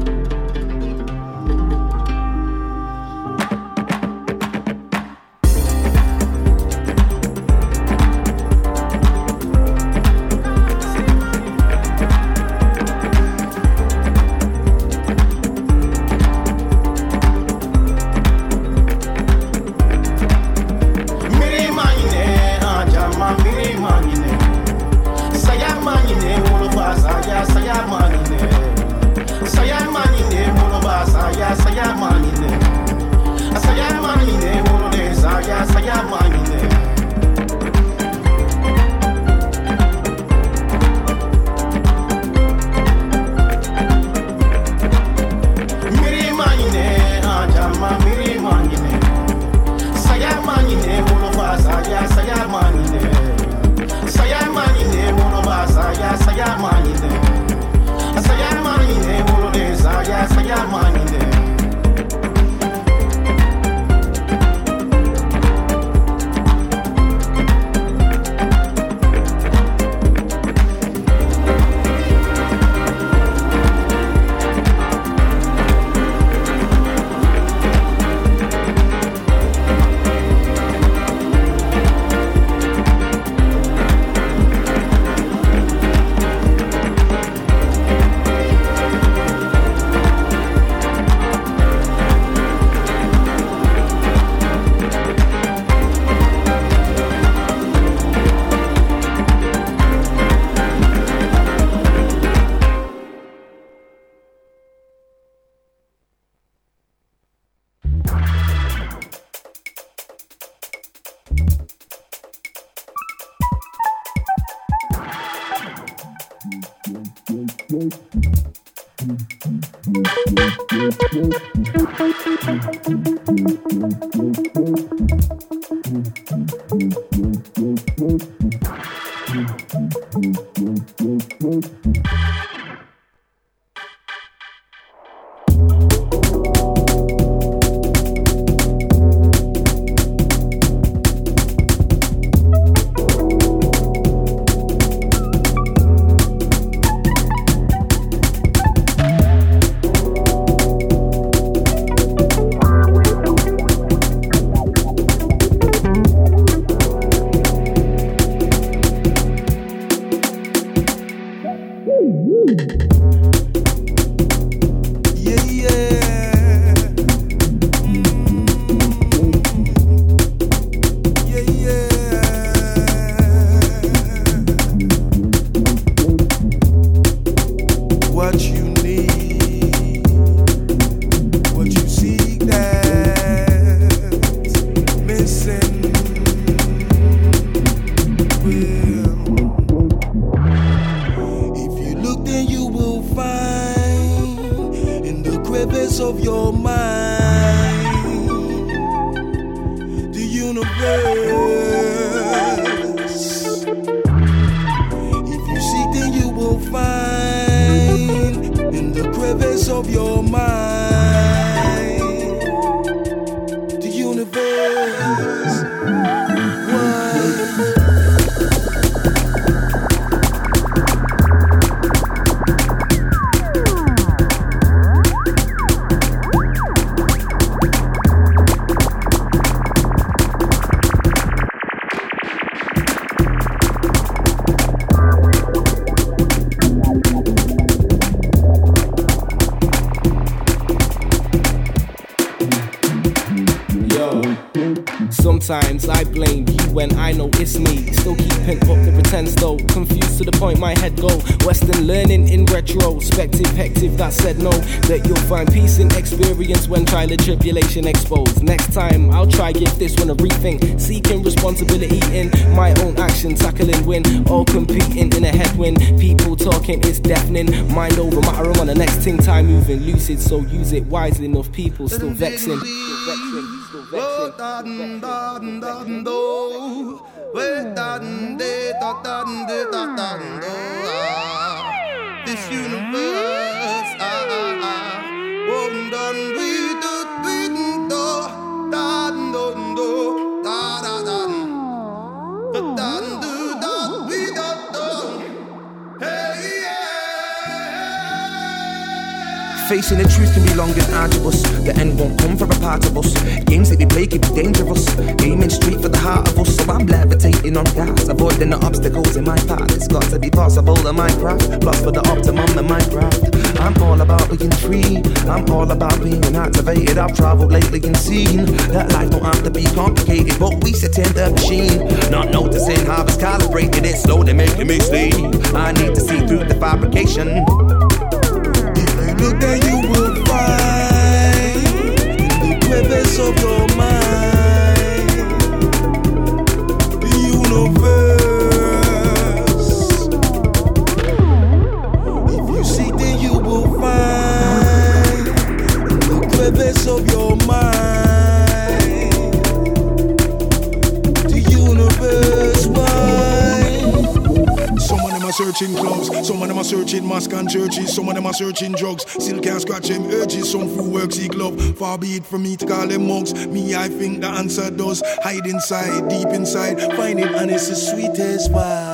retrospective, 253.23 253.57
hectic 253.57 253.93
that 253.97 254.13
said 254.13 254.39
no. 254.39 254.51
That 254.89 255.07
you'll 255.07 255.17
find 255.29 255.51
peace 255.53 255.79
in 255.79 255.91
experience 255.93 256.69
when 256.69 256.85
trial 256.85 257.11
and 257.11 257.23
tribulation 257.23 257.87
exposed. 257.87 258.43
Next 258.43 258.73
time 258.73 259.11
I'll 259.11 259.27
try 259.27 259.53
give 259.53 259.79
this 259.79 259.97
one 259.97 260.11
a 260.11 260.15
rethink. 260.15 260.81
Seeking 260.81 261.23
responsibility 261.23 262.01
in 262.17 262.31
my 262.55 262.75
own 262.83 262.99
action, 262.99 263.35
tackling 263.35 263.85
win. 263.87 264.27
All 264.29 264.45
competing 264.45 265.13
in 265.13 265.25
a 265.25 265.29
headwind. 265.29 265.79
People 265.99 266.37
talking 266.37 266.83
is 266.85 267.01
deafening. 267.01 267.51
Mind 267.73 267.99
over 267.99 268.21
matter 268.21 268.51
I'm 268.51 268.61
on 268.61 268.67
the 268.67 268.75
next 268.75 268.99
thing. 268.99 269.19
Time 269.19 269.47
moving 269.47 269.81
lucid, 269.81 270.21
so 270.21 270.41
use 270.41 270.73
it 270.73 270.85
wisely 270.87 271.27
enough. 271.27 271.53
People 271.53 271.89
still 271.89 272.11
vexing. 272.11 272.59
Still 272.59 273.07
vexing. 273.07 273.47
Still 273.69 273.85
vexing. 273.91 274.01
Oh, 274.01 274.33
da 274.37 274.63
dun 282.71 283.32
Facing 299.73 299.97
the 299.97 300.05
truth 300.05 300.29
can 300.35 300.45
be 300.45 300.53
long 300.53 300.69
and 300.77 300.85
arduous. 300.93 301.41
The 301.65 301.73
end 301.81 301.99
won't 301.99 302.21
come 302.21 302.37
for 302.37 302.45
a 302.45 302.61
part 302.61 302.85
of 302.85 302.93
us. 302.99 303.17
Games 303.49 303.71
that 303.71 303.79
we 303.79 303.87
play 303.87 304.07
can 304.07 304.21
be 304.21 304.29
dangerous. 304.37 304.85
Aiming 305.25 305.49
straight 305.49 305.81
for 305.81 305.89
the 305.89 305.97
heart 305.97 306.29
of 306.29 306.39
us. 306.41 306.57
So 306.61 306.69
I'm 306.69 306.85
levitating 306.85 307.57
on 307.57 307.65
gas, 307.73 308.07
avoiding 308.07 308.51
the 308.51 308.61
obstacles 308.61 309.17
in 309.17 309.25
my 309.25 309.39
path. 309.49 309.73
It's 309.73 309.89
got 309.89 310.05
to 310.13 310.19
be 310.19 310.29
possible 310.29 310.77
in 310.87 310.95
my 310.95 311.09
craft. 311.17 311.59
Plus 311.65 311.81
for 311.81 311.91
the 311.91 312.05
optimum 312.05 312.53
in 312.61 312.69
my 312.69 312.85
craft. 312.93 313.33
I'm 313.65 313.73
all 313.81 313.99
about 313.99 314.29
being 314.29 314.53
free. 314.61 315.01
I'm 315.25 315.49
all 315.49 315.71
about 315.73 316.05
being 316.05 316.21
activated. 316.37 316.99
I've 316.99 317.17
traveled 317.17 317.51
lately 317.51 317.81
and 317.81 317.97
seen 317.97 318.45
that 318.77 318.93
life 318.93 319.09
don't 319.09 319.25
have 319.25 319.43
to 319.45 319.51
be 319.51 319.65
complicated, 319.73 320.37
but 320.39 320.63
we 320.63 320.75
sit 320.75 320.99
in 321.01 321.09
the 321.17 321.33
machine, 321.33 321.81
not 322.13 322.29
noticing 322.29 322.85
how 322.85 323.05
it's 323.05 323.17
calibrated. 323.17 323.87
It's 323.87 324.03
slowly 324.03 324.35
making 324.35 324.67
me 324.67 324.81
sleep. 324.81 325.17
I 325.57 325.73
need 325.73 325.95
to 325.95 326.01
see 326.03 326.21
through 326.29 326.45
the 326.45 326.61
fabrication. 326.61 327.41
Look 329.23 329.39
that 329.39 329.63
you 329.65 329.77
will 329.89 330.15
find 330.27 331.65
the 332.43 332.67
crevice 332.67 333.19
of 333.21 333.39
your 333.39 333.69
mind, 333.77 333.92
searching 355.63 355.77
clubs, 355.77 356.27
some 356.27 356.43
of 356.43 356.49
them 356.49 356.59
are 356.59 356.65
searching 356.65 357.07
mosque 357.07 357.33
and 357.33 357.49
churches, 357.49 357.95
some 357.95 358.09
of 358.09 358.15
them 358.15 358.27
are 358.27 358.33
searching 358.33 358.73
drugs. 358.73 359.05
Still 359.23 359.41
can't 359.41 359.61
scratch 359.61 359.89
them 359.89 360.07
urges, 360.11 360.51
some 360.51 360.69
fool 360.69 360.91
work 360.91 361.13
seek 361.13 361.35
love. 361.35 361.61
Far 361.79 361.99
be 361.99 362.17
it 362.17 362.27
from 362.27 362.43
me 362.43 362.57
to 362.57 362.67
call 362.67 362.87
them 362.87 363.09
mugs. 363.09 363.47
Me, 363.47 363.75
I 363.75 363.89
think 363.89 364.21
the 364.21 364.29
answer 364.29 364.71
does 364.71 365.03
hide 365.23 365.47
inside, 365.47 366.09
deep 366.09 366.29
inside. 366.29 366.81
Find 366.81 366.97
Finding 366.97 367.35
and 367.35 367.51
it's 367.51 367.69
the 367.69 367.77
sweetest 367.77 368.53
pie. 368.53 368.92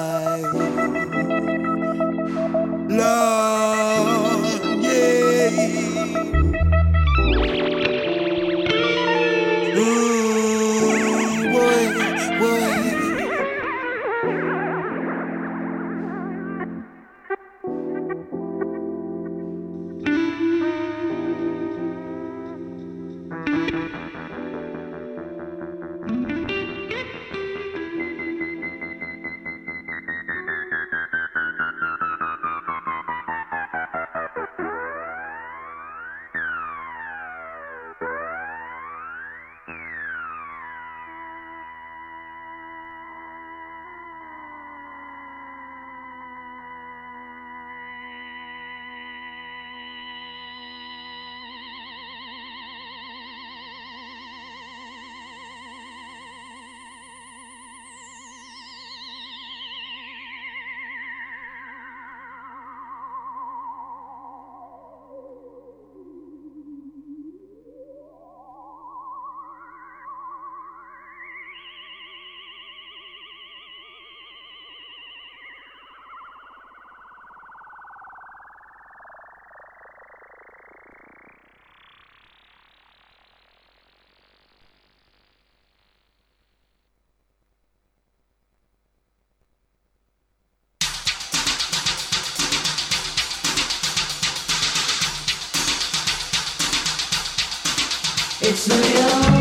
It's 98.51 98.67
real. 98.67 99.38